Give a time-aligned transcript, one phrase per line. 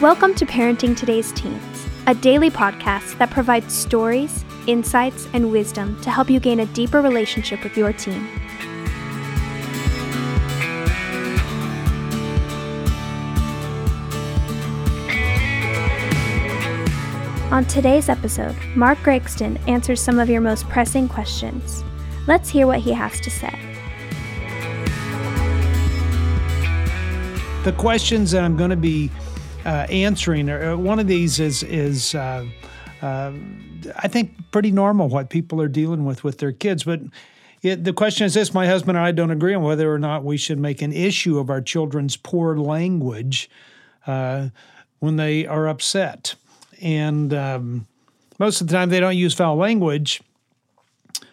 [0.00, 6.10] Welcome to Parenting Today's Teens, a daily podcast that provides stories, insights, and wisdom to
[6.10, 8.26] help you gain a deeper relationship with your teen.
[17.52, 21.84] On today's episode, Mark Gregston answers some of your most pressing questions.
[22.26, 23.54] Let's hear what he has to say.
[27.64, 29.10] The questions that I'm going to be
[29.64, 32.46] uh, answering uh, one of these is is uh,
[33.02, 33.32] uh,
[33.96, 37.00] I think pretty normal what people are dealing with with their kids, but.
[37.62, 40.24] It, the question is this: My husband and I don't agree on whether or not
[40.24, 43.50] we should make an issue of our children's poor language
[44.06, 44.48] uh,
[45.00, 46.36] when they are upset
[46.80, 47.86] and um,
[48.38, 50.22] most of the time they don't use foul language,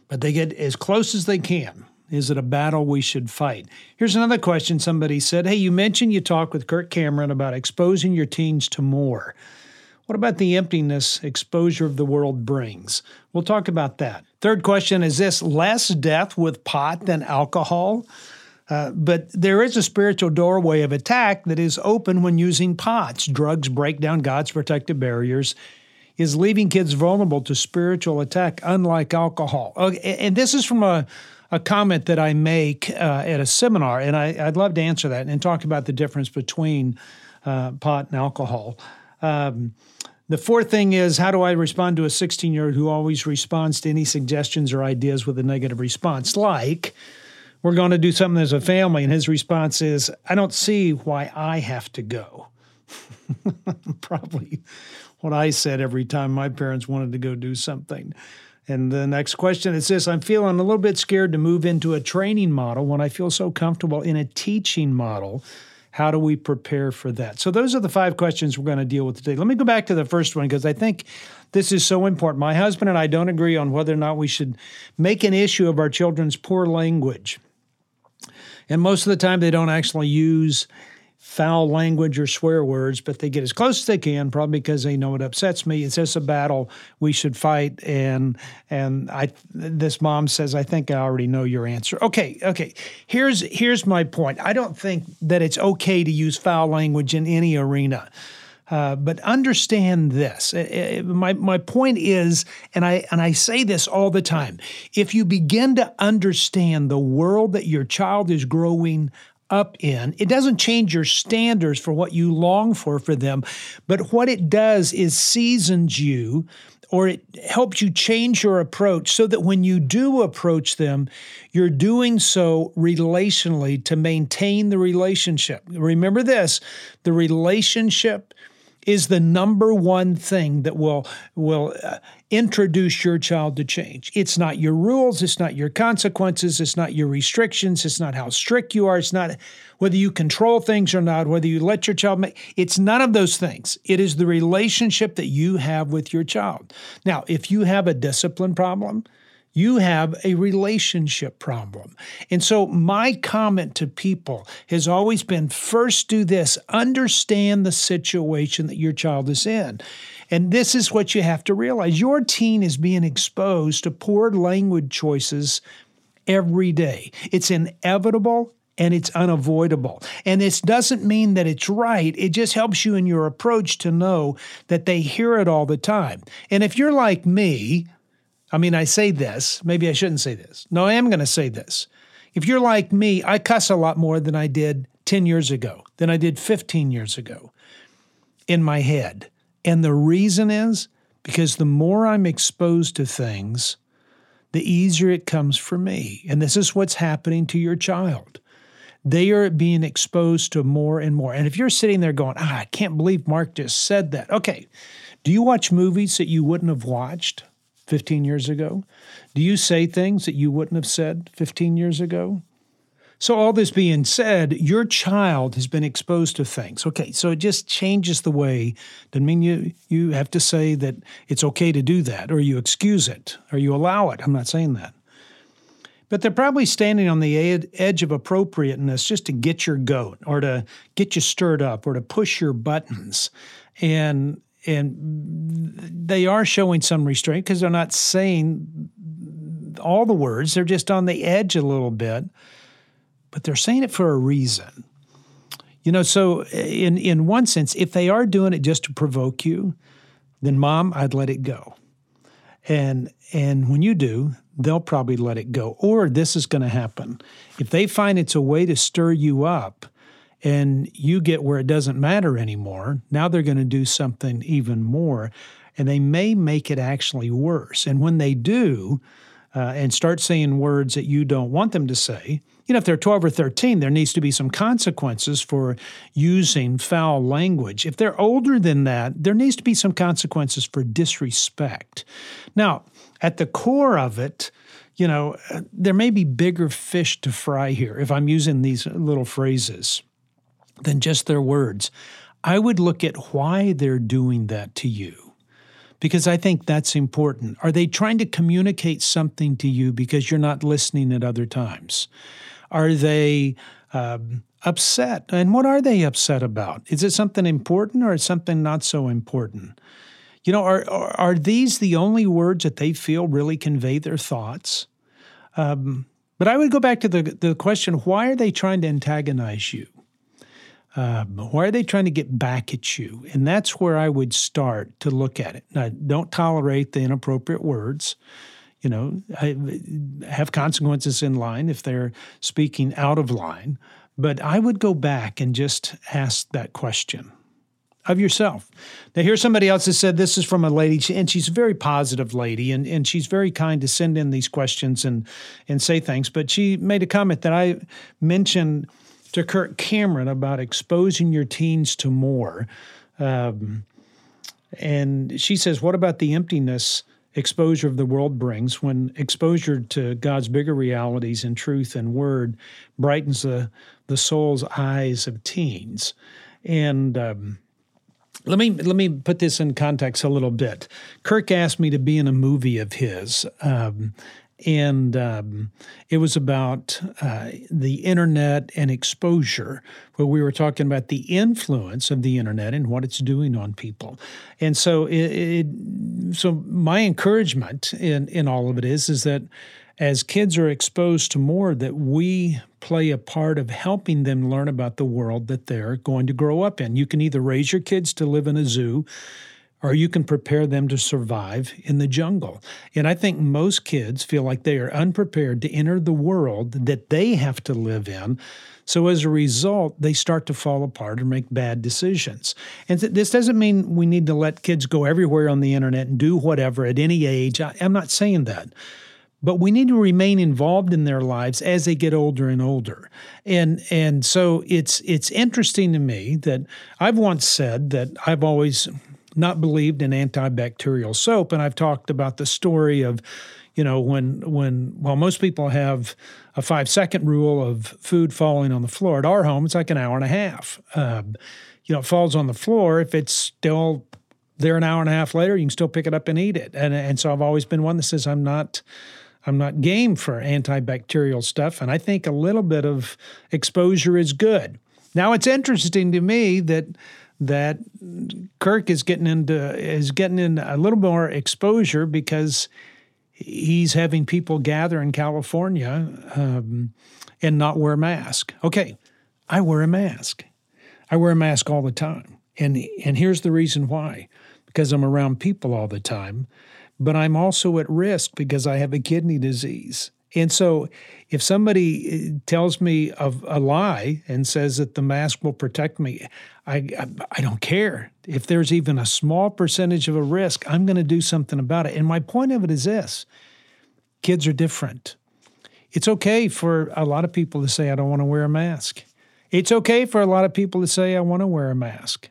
[0.08, 1.86] but they get as close as they can.
[2.10, 3.68] Is it a battle we should fight?
[3.98, 8.14] Here's another question somebody said Hey, you mentioned you talked with Kirk Cameron about exposing
[8.14, 9.36] your teens to more.
[10.06, 13.04] What about the emptiness exposure of the world brings?
[13.34, 14.24] We'll talk about that.
[14.40, 18.06] Third question is this less death with pot than alcohol?
[18.70, 23.26] Uh, but there is a spiritual doorway of attack that is open when using pots.
[23.26, 25.56] Drugs break down God's protective barriers,
[26.18, 29.74] is leaving kids vulnerable to spiritual attack, unlike alcohol.
[29.78, 31.06] Okay, and this is from a,
[31.52, 35.10] a comment that I make uh, at a seminar, and I, would love to answer
[35.10, 37.00] that and talk about the difference between
[37.46, 38.78] uh, pot and alcohol.
[39.22, 39.74] Um,
[40.30, 43.26] the fourth thing is how do I respond to a 16 year old who always
[43.26, 46.36] responds to any suggestions or ideas with a negative response?
[46.36, 46.94] Like,
[47.64, 49.04] we're going to do something as a family.
[49.04, 52.48] And his response is, I don't see why I have to go.
[54.02, 54.62] Probably
[55.20, 58.14] what I said every time my parents wanted to go do something.
[58.68, 61.94] And the next question is this I'm feeling a little bit scared to move into
[61.94, 65.44] a training model when I feel so comfortable in a teaching model.
[65.92, 67.40] How do we prepare for that?
[67.40, 69.36] So, those are the five questions we're going to deal with today.
[69.36, 71.06] Let me go back to the first one because I think
[71.54, 72.40] this is so important.
[72.40, 74.58] My husband and I don't agree on whether or not we should
[74.98, 77.40] make an issue of our children's poor language.
[78.70, 80.68] And most of the time, they don't actually use
[81.28, 84.84] foul language or swear words, but they get as close as they can, probably because
[84.84, 85.84] they know it upsets me.
[85.84, 86.70] It's just a battle
[87.02, 87.84] we should fight.
[87.84, 88.38] And
[88.70, 91.98] and I this mom says, I think I already know your answer.
[92.02, 92.74] Okay, okay.
[93.08, 94.40] Here's here's my point.
[94.40, 98.10] I don't think that it's okay to use foul language in any arena.
[98.70, 100.54] Uh, but understand this.
[100.54, 102.44] Uh, uh, my, my point is,
[102.76, 104.60] and I, and I say this all the time
[104.94, 109.10] if you begin to understand the world that your child is growing
[109.50, 110.16] up in.
[110.18, 113.44] It doesn't change your standards for what you long for for them,
[113.88, 116.48] but what it does is seasons you
[116.90, 121.10] or it helps you change your approach so that when you do approach them,
[121.52, 125.64] you're doing so relationally to maintain the relationship.
[125.68, 126.62] Remember this
[127.04, 128.34] the relationship
[128.88, 131.06] is the number one thing that will
[131.36, 132.00] will uh,
[132.32, 134.12] introduce your child to change.
[134.16, 138.30] It's not your rules, it's not your consequences, it's not your restrictions, it's not how
[138.30, 139.38] strict you are, it's not
[139.78, 143.14] whether you control things or not, whether you let your child make it's none of
[143.14, 143.78] those things.
[143.84, 146.74] It is the relationship that you have with your child.
[147.06, 149.04] Now, if you have a discipline problem,
[149.58, 151.96] you have a relationship problem.
[152.30, 158.68] And so, my comment to people has always been first do this, understand the situation
[158.68, 159.82] that your child is in.
[160.30, 164.30] And this is what you have to realize your teen is being exposed to poor
[164.30, 165.62] language choices
[166.28, 167.12] every day.
[167.32, 170.04] It's inevitable and it's unavoidable.
[170.24, 172.14] And this doesn't mean that it's right.
[172.16, 175.78] It just helps you in your approach to know that they hear it all the
[175.78, 176.22] time.
[176.52, 177.88] And if you're like me,
[178.52, 180.68] I mean, I say this, maybe I shouldn't say this.
[180.72, 181.88] No, I am going to say this.
[182.34, 185.84] If you're like me, I cuss a lot more than I did 10 years ago,
[185.98, 187.52] than I did 15 years ago
[188.48, 189.30] in my head.
[189.66, 190.88] And the reason is
[191.24, 193.78] because the more I'm exposed to things,
[194.54, 196.26] the easier it comes for me.
[196.30, 198.40] And this is what's happening to your child.
[199.04, 201.34] They are being exposed to more and more.
[201.34, 204.30] And if you're sitting there going, ah, I can't believe Mark just said that.
[204.30, 204.68] Okay.
[205.24, 207.44] Do you watch movies that you wouldn't have watched?
[207.88, 208.84] 15 years ago?
[209.34, 212.42] Do you say things that you wouldn't have said 15 years ago?
[213.20, 216.86] So, all this being said, your child has been exposed to things.
[216.86, 218.76] Okay, so it just changes the way.
[219.10, 220.98] Doesn't mean you, you have to say that
[221.28, 224.22] it's okay to do that, or you excuse it, or you allow it.
[224.24, 224.94] I'm not saying that.
[226.10, 230.20] But they're probably standing on the ed- edge of appropriateness just to get your goat,
[230.28, 230.64] or to
[230.94, 233.32] get you stirred up, or to push your buttons.
[233.82, 235.74] And and
[236.08, 238.90] they are showing some restraint because they're not saying
[239.80, 240.54] all the words.
[240.54, 242.26] They're just on the edge a little bit,
[243.32, 244.84] but they're saying it for a reason.
[245.84, 249.46] You know, so in in one sense, if they are doing it just to provoke
[249.46, 249.74] you,
[250.42, 251.76] then mom, I'd let it go.
[252.68, 255.78] And and when you do, they'll probably let it go.
[255.80, 257.22] Or this is going to happen.
[257.60, 259.86] If they find it's a way to stir you up
[260.44, 264.84] and you get where it doesn't matter anymore, now they're going to do something even
[264.84, 265.32] more
[265.78, 267.86] and they may make it actually worse.
[267.86, 269.00] And when they do,
[269.56, 272.84] uh, and start saying words that you don't want them to say, you know, if
[272.84, 275.78] they're 12 or 13, there needs to be some consequences for
[276.14, 277.86] using foul language.
[277.86, 282.04] If they're older than that, there needs to be some consequences for disrespect.
[282.56, 282.84] Now,
[283.22, 284.52] at the core of it,
[284.98, 285.38] you know,
[285.72, 290.04] there may be bigger fish to fry here if I'm using these little phrases
[290.82, 291.92] than just their words.
[292.44, 295.28] I would look at why they're doing that to you
[296.00, 297.58] because I think that's important.
[297.64, 302.08] Are they trying to communicate something to you because you're not listening at other times?
[302.72, 303.56] Are they
[303.94, 305.26] um, upset?
[305.30, 306.84] And what are they upset about?
[306.88, 309.80] Is it something important or is something not so important?
[310.44, 314.18] You know, are, are, are these the only words that they feel really convey their
[314.18, 314.88] thoughts?
[315.58, 316.06] Um,
[316.38, 319.74] but I would go back to the, the question why are they trying to antagonize
[319.74, 319.88] you?
[320.98, 323.24] Um, why are they trying to get back at you?
[323.32, 325.64] And that's where I would start to look at it.
[325.72, 328.16] Now, don't tolerate the inappropriate words.
[328.82, 329.22] You know,
[330.28, 333.78] have consequences in line if they're speaking out of line.
[334.18, 337.32] But I would go back and just ask that question
[338.08, 338.70] of yourself.
[339.16, 341.76] Now, here's somebody else that said this is from a lady, and she's a very
[341.76, 345.28] positive lady, and, and she's very kind to send in these questions and
[345.68, 346.30] and say things.
[346.30, 347.82] But she made a comment that I
[348.20, 348.88] mentioned
[349.34, 352.68] to Kirk Cameron about exposing your teens to more.
[353.20, 353.86] Um,
[354.80, 357.04] and she says, What about the emptiness
[357.36, 362.58] exposure of the world brings when exposure to God's bigger realities in truth and word
[362.98, 363.70] brightens the,
[364.08, 366.14] the soul's eyes of teens?
[366.64, 367.60] And um,
[368.46, 370.88] let me let me put this in context a little bit.
[371.24, 374.14] Kirk asked me to be in a movie of his, um,
[374.66, 375.72] and um,
[376.10, 379.84] it was about uh, the internet and exposure,
[380.16, 383.74] where we were talking about the influence of the internet and what it's doing on
[383.74, 384.20] people.
[384.60, 385.68] And so, it, it,
[386.36, 389.44] so my encouragement in in all of it is is that
[390.00, 394.68] as kids are exposed to more, that we play a part of helping them learn
[394.68, 396.96] about the world that they're going to grow up in.
[396.96, 399.06] You can either raise your kids to live in a zoo
[399.84, 402.62] or you can prepare them to survive in the jungle.
[402.96, 407.10] And I think most kids feel like they are unprepared to enter the world that
[407.10, 408.40] they have to live in.
[408.86, 412.56] So as a result, they start to fall apart and make bad decisions.
[412.88, 416.08] And th- this doesn't mean we need to let kids go everywhere on the internet
[416.08, 417.62] and do whatever at any age.
[417.62, 418.70] I, I'm not saying that.
[419.44, 423.12] But we need to remain involved in their lives as they get older and older.
[423.46, 426.62] And and so it's it's interesting to me that
[427.00, 428.88] I've once said that I've always
[429.38, 431.52] not believed in antibacterial soap.
[431.52, 433.22] And I've talked about the story of,
[433.76, 436.16] you know, when when well, most people have
[436.56, 439.20] a five second rule of food falling on the floor.
[439.20, 440.82] At our home, it's like an hour and a half.
[440.96, 441.36] Um,
[441.86, 443.00] you know, it falls on the floor.
[443.00, 444.06] If it's still
[444.58, 446.58] there an hour and a half later, you can still pick it up and eat
[446.58, 446.72] it.
[446.74, 448.82] And and so I've always been one that says I'm not
[449.46, 451.82] I'm not game for antibacterial stuff.
[451.82, 453.16] And I think a little bit of
[453.52, 454.80] exposure is good.
[455.16, 456.86] Now it's interesting to me that
[457.40, 457.80] that
[458.60, 462.68] Kirk is getting into is getting in a little more exposure because
[463.32, 466.94] he's having people gather in California um,
[467.42, 468.54] and not wear a mask.
[468.64, 468.98] Okay,
[469.48, 470.44] I wear a mask.
[471.12, 474.28] I wear a mask all the time, and and here's the reason why:
[474.66, 476.48] because I'm around people all the time,
[477.00, 480.12] but I'm also at risk because I have a kidney disease.
[480.40, 480.90] And so,
[481.30, 486.00] if somebody uh, tells me of a lie and says that the mask will protect
[486.00, 486.26] me,
[486.66, 488.12] I, I, I don't care.
[488.26, 491.86] If there's even a small percentage of a risk, I'm going to do something about
[491.86, 491.96] it.
[491.96, 493.26] And my point of it is this
[494.22, 495.16] kids are different.
[495.92, 498.50] It's okay for a lot of people to say, I don't want to wear a
[498.50, 499.04] mask.
[499.52, 502.30] It's okay for a lot of people to say, I want to wear a mask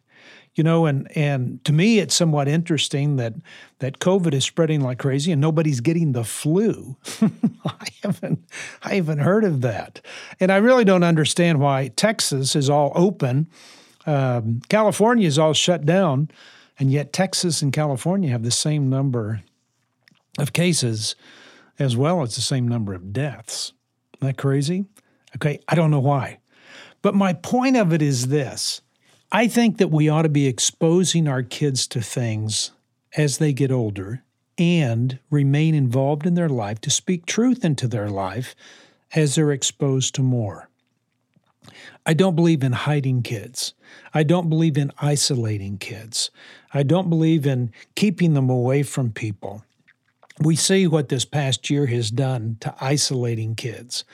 [0.57, 3.35] you know and and to me it's somewhat interesting that
[3.79, 6.97] that covid is spreading like crazy and nobody's getting the flu.
[7.65, 8.45] I haven't
[8.83, 10.01] i haven't heard of that.
[10.41, 13.49] And i really don't understand why texas is all open.
[14.07, 16.31] Um, california is all shut down
[16.79, 19.43] and yet texas and california have the same number
[20.39, 21.15] of cases
[21.79, 23.73] as well as the same number of deaths.
[24.17, 24.87] Isn't that crazy?
[25.37, 26.39] Okay i don't know why.
[27.03, 28.81] But my point of it is this
[29.33, 32.71] I think that we ought to be exposing our kids to things
[33.17, 34.23] as they get older
[34.57, 38.55] and remain involved in their life to speak truth into their life
[39.15, 40.69] as they're exposed to more.
[42.07, 43.75] I don't believe in hiding kids.
[44.15, 46.31] I don't believe in isolating kids.
[46.73, 49.65] I don't believe in keeping them away from people.
[50.41, 54.05] We see what this past year has done to isolating kids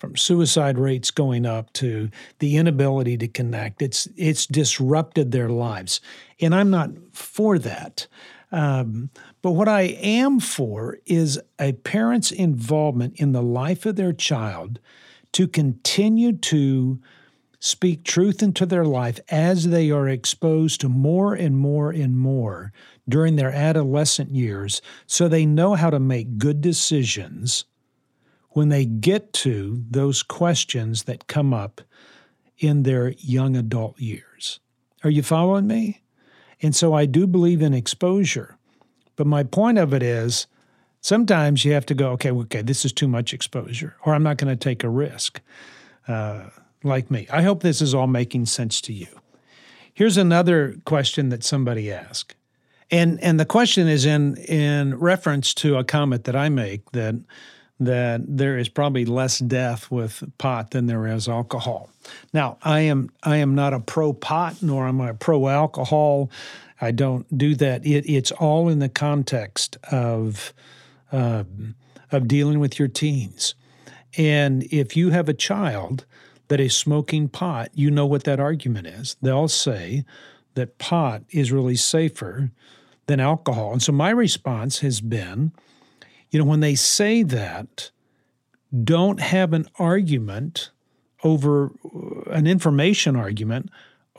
[0.00, 3.82] from suicide rates going up to the inability to connect.
[3.82, 6.00] It's it's disrupted their lives,
[6.40, 8.08] and I'm not for that.
[8.50, 9.10] Um,
[9.42, 14.80] but what I am for is a parent's involvement in the life of their child
[15.32, 16.98] to continue to
[17.60, 22.72] speak truth into their life as they are exposed to more and more and more
[23.08, 27.66] during their adolescent years so they know how to make good decisions
[28.50, 31.80] when they get to those questions that come up
[32.58, 34.60] in their young adult years.
[35.02, 36.02] Are you following me?
[36.62, 38.58] And so I do believe in exposure.
[39.16, 40.46] But my point of it is
[41.00, 44.36] sometimes you have to go, okay, okay, this is too much exposure, or I'm not
[44.36, 45.40] going to take a risk
[46.08, 46.44] uh,
[46.82, 47.26] like me.
[47.30, 49.08] I hope this is all making sense to you.
[49.94, 52.34] Here's another question that somebody asked.
[52.90, 57.14] And, and the question is in, in reference to a comment that I make that
[57.80, 61.90] that there is probably less death with pot than there is alcohol.
[62.32, 66.30] Now, I am I am not a pro pot nor am I pro alcohol.
[66.80, 67.84] I don't do that.
[67.84, 70.52] It, it's all in the context of
[71.10, 71.44] uh,
[72.12, 73.54] of dealing with your teens.
[74.16, 76.04] And if you have a child
[76.48, 79.16] that is smoking pot, you know what that argument is.
[79.22, 80.04] They'll say
[80.54, 82.50] that pot is really safer
[83.06, 83.72] than alcohol.
[83.72, 85.52] And so my response has been
[86.30, 87.90] you know, when they say that,
[88.84, 90.70] don't have an argument
[91.22, 93.70] over uh, an information argument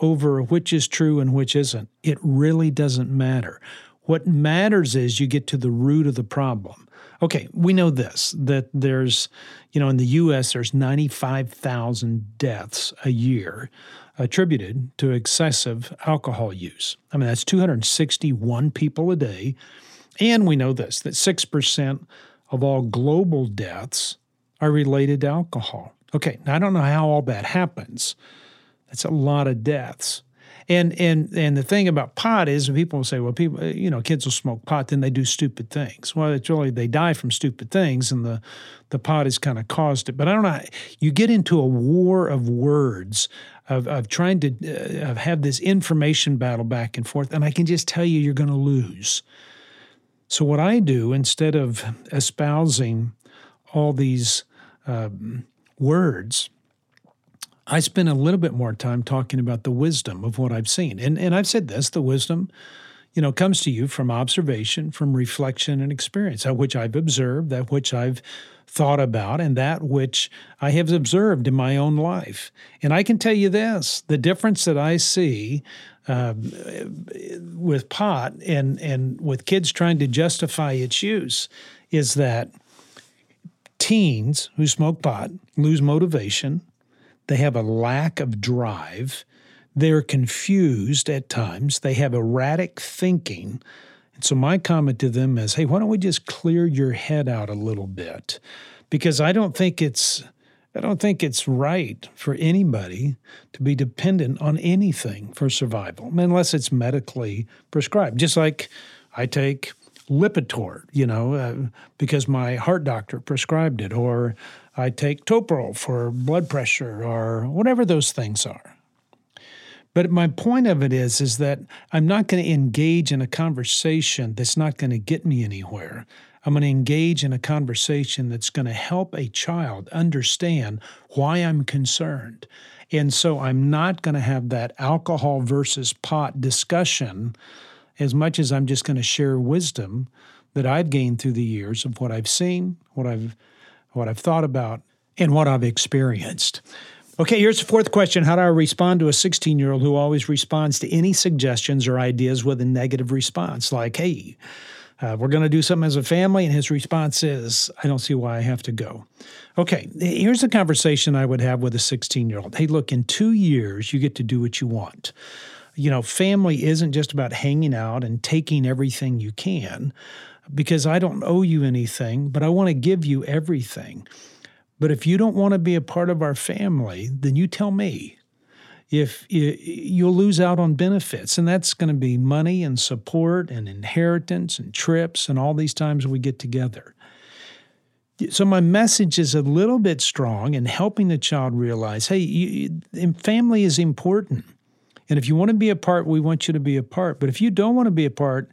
[0.02, 1.90] over which is true and which isn't.
[2.04, 3.62] It really doesn't matter.
[4.04, 6.88] What matters is you get to the root of the problem.
[7.22, 9.30] Okay, we know this that there's,
[9.72, 13.70] you know, in the US, there's 95,000 deaths a year
[14.18, 16.98] attributed to excessive alcohol use.
[17.12, 19.56] I mean, that's 261 people a day
[20.20, 22.06] and we know this that 6%
[22.52, 24.18] of all global deaths
[24.60, 25.94] are related to alcohol.
[26.14, 28.16] Okay, now I don't know how all that happens.
[28.88, 30.24] That's a lot of deaths.
[30.68, 34.02] And and and the thing about pot is people will say, well, people, you know,
[34.02, 36.16] kids will smoke pot, then they do stupid things.
[36.16, 38.42] Well, it's really they die from stupid things, and the
[38.90, 40.14] the pot has kind of caused it.
[40.14, 40.62] But I don't know.
[41.00, 43.28] You get into a war of words
[43.70, 47.66] of of trying to uh, have this information battle back and forth, and I can
[47.66, 49.24] just tell you, you're going to lose
[50.32, 53.12] so, what I do instead of espousing
[53.74, 54.46] all these
[54.88, 55.46] um,
[55.78, 56.50] words,
[57.68, 61.00] I spend a little bit more time talking about the wisdom of what I've seen.
[61.00, 62.50] And, and I've said this the wisdom,
[63.14, 67.50] you know, comes to you from observation, from reflection and experience, that which I've observed,
[67.50, 68.22] that which I've
[68.68, 72.52] thought about, and that which I have observed in my own life.
[72.82, 75.62] And I can tell you this the difference that I see
[76.08, 76.52] um,
[77.56, 81.50] with pot and and with kids trying to justify its use
[81.92, 82.50] is that
[83.78, 86.62] teens who smoke pot lose motivation,
[87.28, 89.26] they have a lack of drive,
[89.76, 93.62] they're confused at times, they have erratic thinking.
[94.16, 97.30] And so my comment to them is, hey, why don't we just clear your head
[97.30, 98.40] out a little bit?
[98.90, 100.24] Because I don't think it's
[100.74, 103.18] I don't think it's right for anybody
[103.52, 108.20] to be dependent on anything for survival, unless it's medically prescribed.
[108.20, 108.70] Just like
[109.18, 109.74] I take
[110.10, 111.56] Lipitor, you know, uh,
[111.98, 114.36] because my heart doctor prescribed it, or
[114.78, 118.78] I take Toprol for blood pressure, or whatever those things are.
[119.94, 121.60] But my point of it is, is that
[121.92, 126.06] I'm not going to engage in a conversation that's not going to get me anywhere.
[126.46, 130.80] I'm going to engage in a conversation that's going to help a child understand
[131.10, 132.48] why I'm concerned.
[132.92, 137.36] And so I'm not going to have that alcohol versus pot discussion
[138.00, 140.08] as much as I'm just going to share wisdom
[140.54, 143.36] that I've gained through the years of what I've seen, what I've
[143.92, 144.82] what I've thought about,
[145.18, 146.62] and what I've experienced.
[147.20, 148.24] Okay, here's the fourth question.
[148.24, 151.88] How do I respond to a 16 year old who always responds to any suggestions
[151.88, 153.72] or ideas with a negative response?
[153.72, 154.38] Like, hey,
[155.02, 156.46] uh, we're going to do something as a family.
[156.46, 159.06] And his response is, I don't see why I have to go.
[159.58, 162.56] Okay, here's a conversation I would have with a 16 year old.
[162.56, 165.12] Hey, look, in two years, you get to do what you want.
[165.76, 169.94] You know, family isn't just about hanging out and taking everything you can
[170.54, 174.08] because I don't owe you anything, but I want to give you everything.
[174.82, 177.72] But if you don't want to be a part of our family, then you tell
[177.72, 178.18] me
[178.90, 183.70] if you'll lose out on benefits and that's going to be money and support and
[183.70, 186.96] inheritance and trips and all these times we get together
[188.30, 192.82] So my message is a little bit strong in helping the child realize, hey, you,
[193.18, 194.46] family is important.
[195.10, 197.20] And if you want to be a part, we want you to be a part.
[197.20, 198.52] But if you don't want to be a part,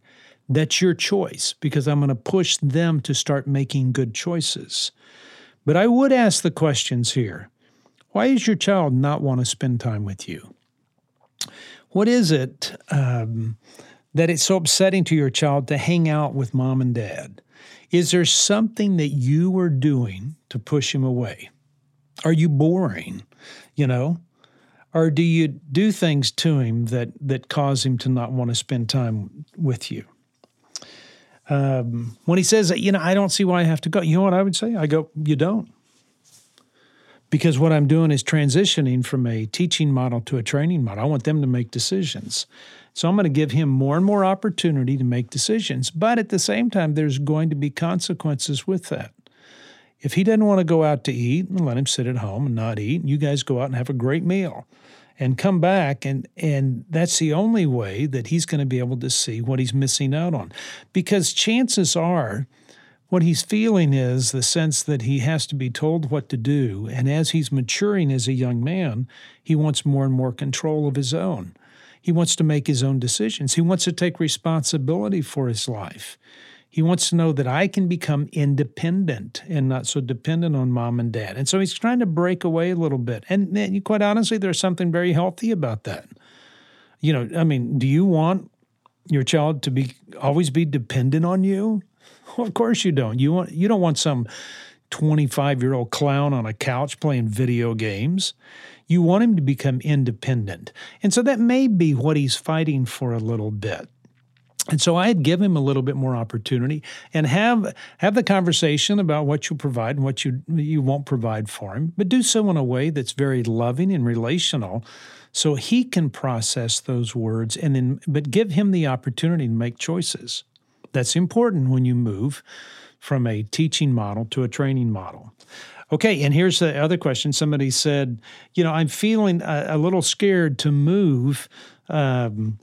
[0.48, 4.92] that's your choice because I'm going to push them to start making good choices.
[5.68, 7.50] But I would ask the questions here.
[8.12, 10.54] Why does your child not want to spend time with you?
[11.90, 13.58] What is it um,
[14.14, 17.42] that it's so upsetting to your child to hang out with mom and dad?
[17.90, 21.50] Is there something that you are doing to push him away?
[22.24, 23.24] Are you boring?
[23.74, 24.16] You know?
[24.94, 28.54] Or do you do things to him that, that cause him to not want to
[28.54, 30.06] spend time with you?
[31.48, 34.16] Um, when he says, you know, I don't see why I have to go, you
[34.16, 34.74] know what I would say?
[34.74, 35.72] I go, you don't.
[37.30, 41.04] Because what I'm doing is transitioning from a teaching model to a training model.
[41.04, 42.46] I want them to make decisions.
[42.94, 45.90] So I'm going to give him more and more opportunity to make decisions.
[45.90, 49.12] But at the same time, there's going to be consequences with that.
[50.00, 52.54] If he doesn't want to go out to eat, let him sit at home and
[52.54, 53.00] not eat.
[53.00, 54.66] And you guys go out and have a great meal
[55.18, 58.96] and come back and and that's the only way that he's going to be able
[58.98, 60.52] to see what he's missing out on.
[60.92, 62.46] Because chances are
[63.08, 66.88] what he's feeling is the sense that he has to be told what to do
[66.92, 69.08] and as he's maturing as a young man
[69.42, 71.54] he wants more and more control of his own.
[72.00, 73.54] He wants to make his own decisions.
[73.54, 76.16] He wants to take responsibility for his life
[76.68, 81.00] he wants to know that I can become independent and not so dependent on mom
[81.00, 81.36] and dad.
[81.36, 83.24] And so he's trying to break away a little bit.
[83.28, 86.06] And, and quite honestly, there's something very healthy about that.
[87.00, 88.50] You know, I mean, do you want
[89.08, 91.82] your child to be always be dependent on you?
[92.36, 93.18] Well, of course you don't.
[93.18, 94.26] You want you don't want some
[94.90, 98.34] 25 year old clown on a couch playing video games.
[98.86, 100.72] You want him to become independent.
[101.02, 103.88] And so that may be what he's fighting for a little bit.
[104.68, 106.82] And so I'd give him a little bit more opportunity
[107.14, 111.48] and have have the conversation about what you provide and what you you won't provide
[111.48, 114.84] for him, but do so in a way that's very loving and relational
[115.32, 119.78] so he can process those words and then but give him the opportunity to make
[119.78, 120.44] choices.
[120.92, 122.42] That's important when you move
[122.98, 125.32] from a teaching model to a training model.
[125.90, 127.32] Okay, and here's the other question.
[127.32, 128.20] Somebody said,
[128.54, 131.48] you know, I'm feeling a, a little scared to move
[131.88, 132.58] um,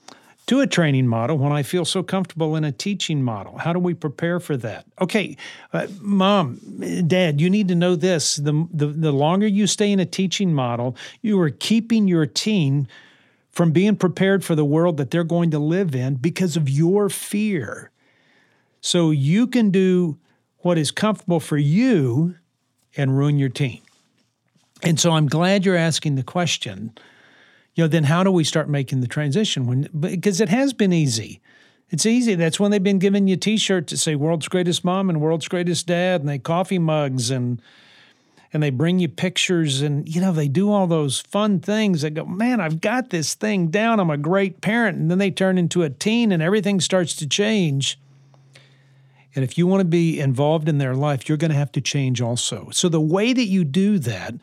[0.47, 3.57] to a training model when I feel so comfortable in a teaching model?
[3.57, 4.85] How do we prepare for that?
[5.01, 5.37] Okay,
[5.73, 6.59] uh, mom,
[7.07, 8.35] dad, you need to know this.
[8.35, 12.87] The, the, the longer you stay in a teaching model, you are keeping your teen
[13.51, 17.09] from being prepared for the world that they're going to live in because of your
[17.09, 17.89] fear.
[18.81, 20.17] So you can do
[20.59, 22.35] what is comfortable for you
[22.97, 23.81] and ruin your teen.
[24.83, 26.93] And so I'm glad you're asking the question
[27.75, 29.67] you know, then how do we start making the transition?
[29.67, 31.41] When because it has been easy.
[31.91, 32.33] It's easy.
[32.33, 35.85] That's when they've been giving you T-shirts that say "World's Greatest Mom" and "World's Greatest
[35.85, 37.61] Dad," and they coffee mugs and
[38.53, 42.01] and they bring you pictures and you know they do all those fun things.
[42.01, 43.99] They go, "Man, I've got this thing down.
[43.99, 47.27] I'm a great parent." And then they turn into a teen, and everything starts to
[47.27, 47.99] change.
[49.35, 51.81] And if you want to be involved in their life, you're going to have to
[51.81, 52.69] change also.
[52.71, 54.35] So the way that you do that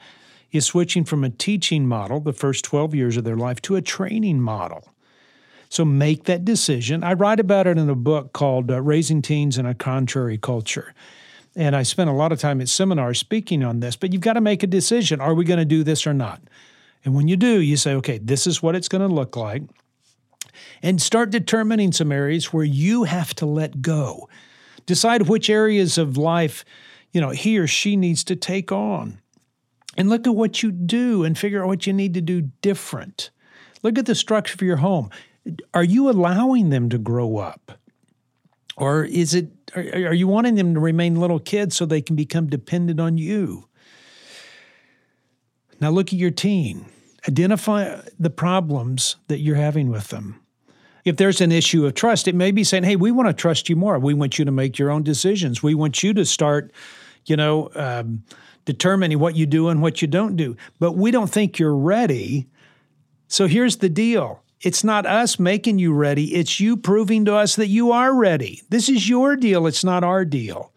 [0.52, 3.82] is switching from a teaching model, the first 12 years of their life, to a
[3.82, 4.86] training model.
[5.70, 7.02] So make that decision.
[7.02, 10.92] I write about it in a book called uh, Raising Teens in a Contrary Culture.
[11.56, 14.34] And I spent a lot of time at seminars speaking on this, but you've got
[14.34, 15.20] to make a decision.
[15.20, 16.42] Are we going to do this or not?
[17.04, 19.62] And when you do, you say, okay, this is what it's going to look like.
[20.82, 24.28] And start determining some areas where you have to let go.
[24.84, 26.64] Decide which areas of life,
[27.12, 29.22] you know, he or she needs to take on
[29.96, 33.30] and look at what you do and figure out what you need to do different.
[33.82, 35.10] Look at the structure of your home.
[35.74, 37.72] Are you allowing them to grow up?
[38.76, 42.16] Or is it are, are you wanting them to remain little kids so they can
[42.16, 43.68] become dependent on you?
[45.80, 46.86] Now look at your teen.
[47.28, 50.40] Identify the problems that you're having with them.
[51.04, 53.68] If there's an issue of trust, it may be saying, "Hey, we want to trust
[53.68, 53.98] you more.
[53.98, 55.62] We want you to make your own decisions.
[55.62, 56.72] We want you to start,
[57.26, 58.22] you know, um,
[58.64, 60.56] determining what you do and what you don't do.
[60.78, 62.48] But we don't think you're ready.
[63.28, 67.56] So here's the deal it's not us making you ready, it's you proving to us
[67.56, 68.62] that you are ready.
[68.68, 70.72] This is your deal, it's not our deal.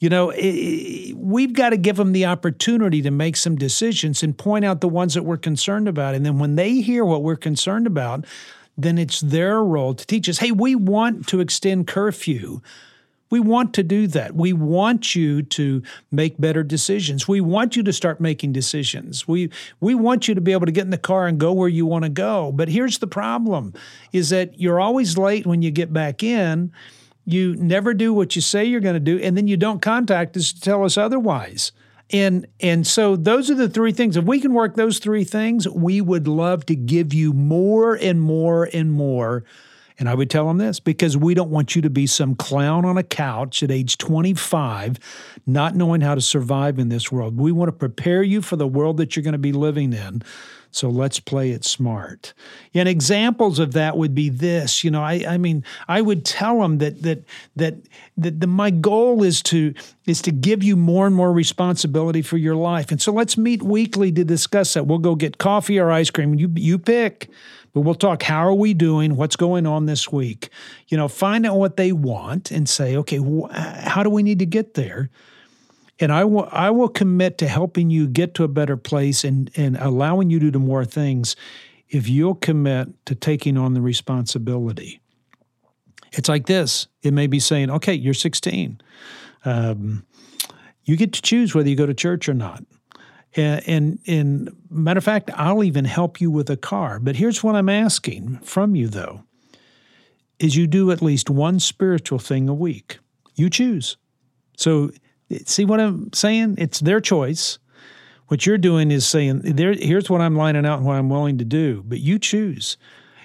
[0.00, 4.36] You know, it, we've got to give them the opportunity to make some decisions and
[4.36, 6.14] point out the ones that we're concerned about.
[6.14, 8.24] And then when they hear what we're concerned about,
[8.76, 12.60] then it's their role to teach us hey, we want to extend curfew
[13.30, 14.34] we want to do that.
[14.34, 17.28] We want you to make better decisions.
[17.28, 19.28] We want you to start making decisions.
[19.28, 21.68] We we want you to be able to get in the car and go where
[21.68, 22.52] you want to go.
[22.52, 23.74] But here's the problem
[24.12, 26.72] is that you're always late when you get back in.
[27.24, 30.36] you never do what you say you're going to do, and then you don't contact
[30.36, 31.72] us to tell us otherwise.
[32.10, 34.16] And and so those are the three things.
[34.16, 38.20] If we can work those three things, we would love to give you more and
[38.22, 39.44] more and more.
[39.98, 42.84] And I would tell them this because we don't want you to be some clown
[42.84, 44.98] on a couch at age 25,
[45.46, 47.36] not knowing how to survive in this world.
[47.36, 50.22] We want to prepare you for the world that you're going to be living in.
[50.70, 52.34] So let's play it smart.
[52.74, 54.84] And examples of that would be this.
[54.84, 57.24] You know, I, I mean, I would tell them that that
[57.56, 57.74] that
[58.18, 59.72] that the, my goal is to
[60.06, 62.90] is to give you more and more responsibility for your life.
[62.90, 64.86] And so let's meet weekly to discuss that.
[64.86, 66.34] We'll go get coffee or ice cream.
[66.34, 67.30] You you pick.
[67.78, 69.14] But we'll talk how are we doing?
[69.14, 70.48] What's going on this week?
[70.88, 74.40] You know, find out what they want and say, okay, wh- how do we need
[74.40, 75.10] to get there?
[76.00, 79.48] and I will I will commit to helping you get to a better place and
[79.54, 81.36] and allowing you to do more things
[81.88, 85.00] if you'll commit to taking on the responsibility.
[86.10, 86.88] It's like this.
[87.02, 88.80] It may be saying, okay, you're 16.
[89.44, 90.04] Um,
[90.82, 92.64] you get to choose whether you go to church or not.
[93.36, 96.98] And, and, matter of fact, I'll even help you with a car.
[96.98, 99.24] But here's what I'm asking from you, though,
[100.38, 102.98] is you do at least one spiritual thing a week.
[103.34, 103.96] You choose.
[104.56, 104.90] So
[105.44, 106.56] See what I'm saying?
[106.58, 107.58] It's their choice.
[108.28, 111.38] What you're doing is saying, there, here's what I'm lining out and what I'm willing
[111.38, 112.76] to do, but you choose.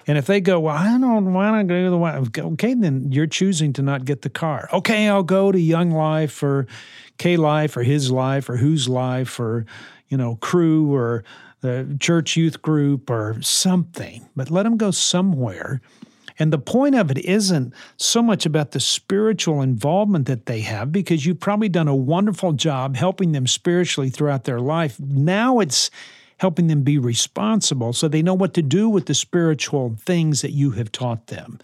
[0.05, 3.11] And if they go, well, I don't want to go to the one, okay, then
[3.11, 4.69] you're choosing to not get the car.
[4.73, 6.67] Okay, I'll go to Young Life or
[7.17, 9.65] K Life or His Life or Whose Life or,
[10.13, 11.23] you know, Cru or
[11.61, 14.29] the church youth group or something.
[14.35, 15.81] But let them go somewhere
[16.39, 20.91] and the point of it isn't so much about the spiritual involvement that they have,
[20.91, 24.99] because you've probably done a wonderful job helping them spiritually throughout their life.
[24.99, 25.91] Now it's
[26.37, 30.51] helping them be responsible so they know what to do with the spiritual things that
[30.51, 31.59] you have taught them.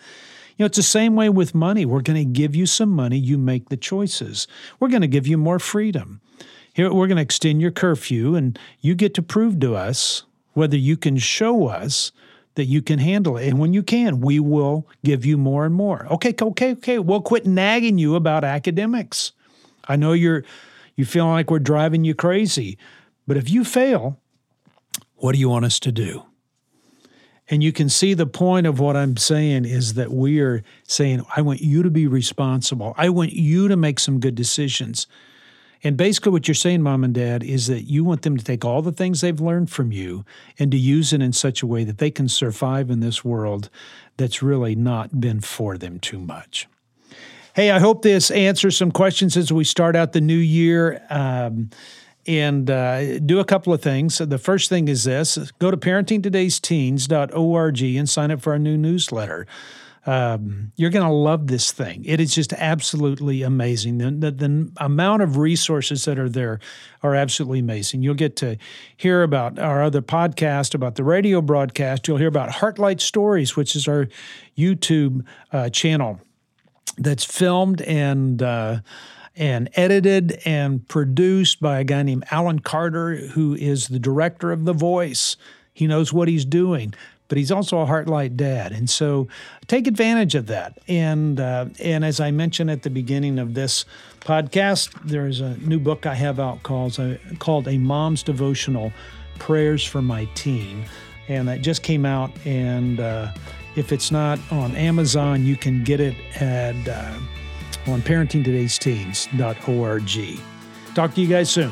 [0.58, 1.86] You know, it's the same way with money.
[1.86, 4.48] We're going to give you some money, you make the choices.
[4.80, 6.22] We're going to give you more freedom.
[6.80, 10.78] Here, we're going to extend your curfew, and you get to prove to us whether
[10.78, 12.13] you can show us
[12.56, 13.50] that you can handle it.
[13.50, 16.08] And when you can, we will give you more and more.
[16.10, 16.98] Okay, okay, okay.
[16.98, 19.34] We'll quit nagging you about academics.
[19.89, 20.46] I know you're
[20.96, 22.78] you feel like we're driving you crazy,
[23.28, 24.18] but if you fail,
[25.15, 26.24] what do you want us to do?
[27.50, 31.26] And you can see the point of what I'm saying is that we are saying,
[31.36, 32.94] I want you to be responsible.
[32.96, 35.08] I want you to make some good decisions.
[35.84, 38.65] And basically, what you're saying, mom and dad, is that you want them to take
[38.65, 40.26] all the things they've learned from you
[40.58, 43.70] and to use it in such a way that they can survive in this world
[44.18, 46.68] that's really not been for them too much.
[47.54, 51.04] Hey, I hope this answers some questions as we start out the new year.
[51.10, 51.72] Um,
[52.28, 54.20] and uh, do a couple of things.
[54.20, 59.48] The first thing is this go to parentingtodaysteens.org and sign up for our new newsletter.
[60.06, 62.06] Um, you're going to love this thing.
[62.06, 63.98] It is just absolutely amazing.
[63.98, 66.60] The, the, the, amount of resources that are there
[67.04, 68.02] are absolutely amazing.
[68.02, 68.58] You'll get to
[68.96, 72.08] hear about our other podcast, about the radio broadcast.
[72.08, 74.08] You'll hear about Heartlight Stories, which is our
[74.58, 76.22] YouTube uh, channel
[76.98, 78.80] that's filmed and uh,
[79.36, 84.66] and edited and produced by a guy named Alan Carter, who is the director of
[84.66, 85.38] The Voice.
[85.74, 86.94] He knows what he's doing
[87.30, 88.74] but he's also a Heartlight dad.
[88.74, 89.30] And so
[89.68, 90.78] take advantage of that.
[90.88, 93.86] And, uh, and as I mentioned at the beginning of this
[94.20, 98.92] podcast, there's a new book I have out called, uh, called A Mom's Devotional
[99.38, 100.84] Prayers for My Teen.
[101.30, 102.32] And that just came out.
[102.46, 103.32] And uh,
[103.76, 107.13] if it's not on Amazon, you can get it at uh,
[107.88, 110.39] on parentingtodaysteens.org.
[110.96, 111.72] Talk to you guys soon.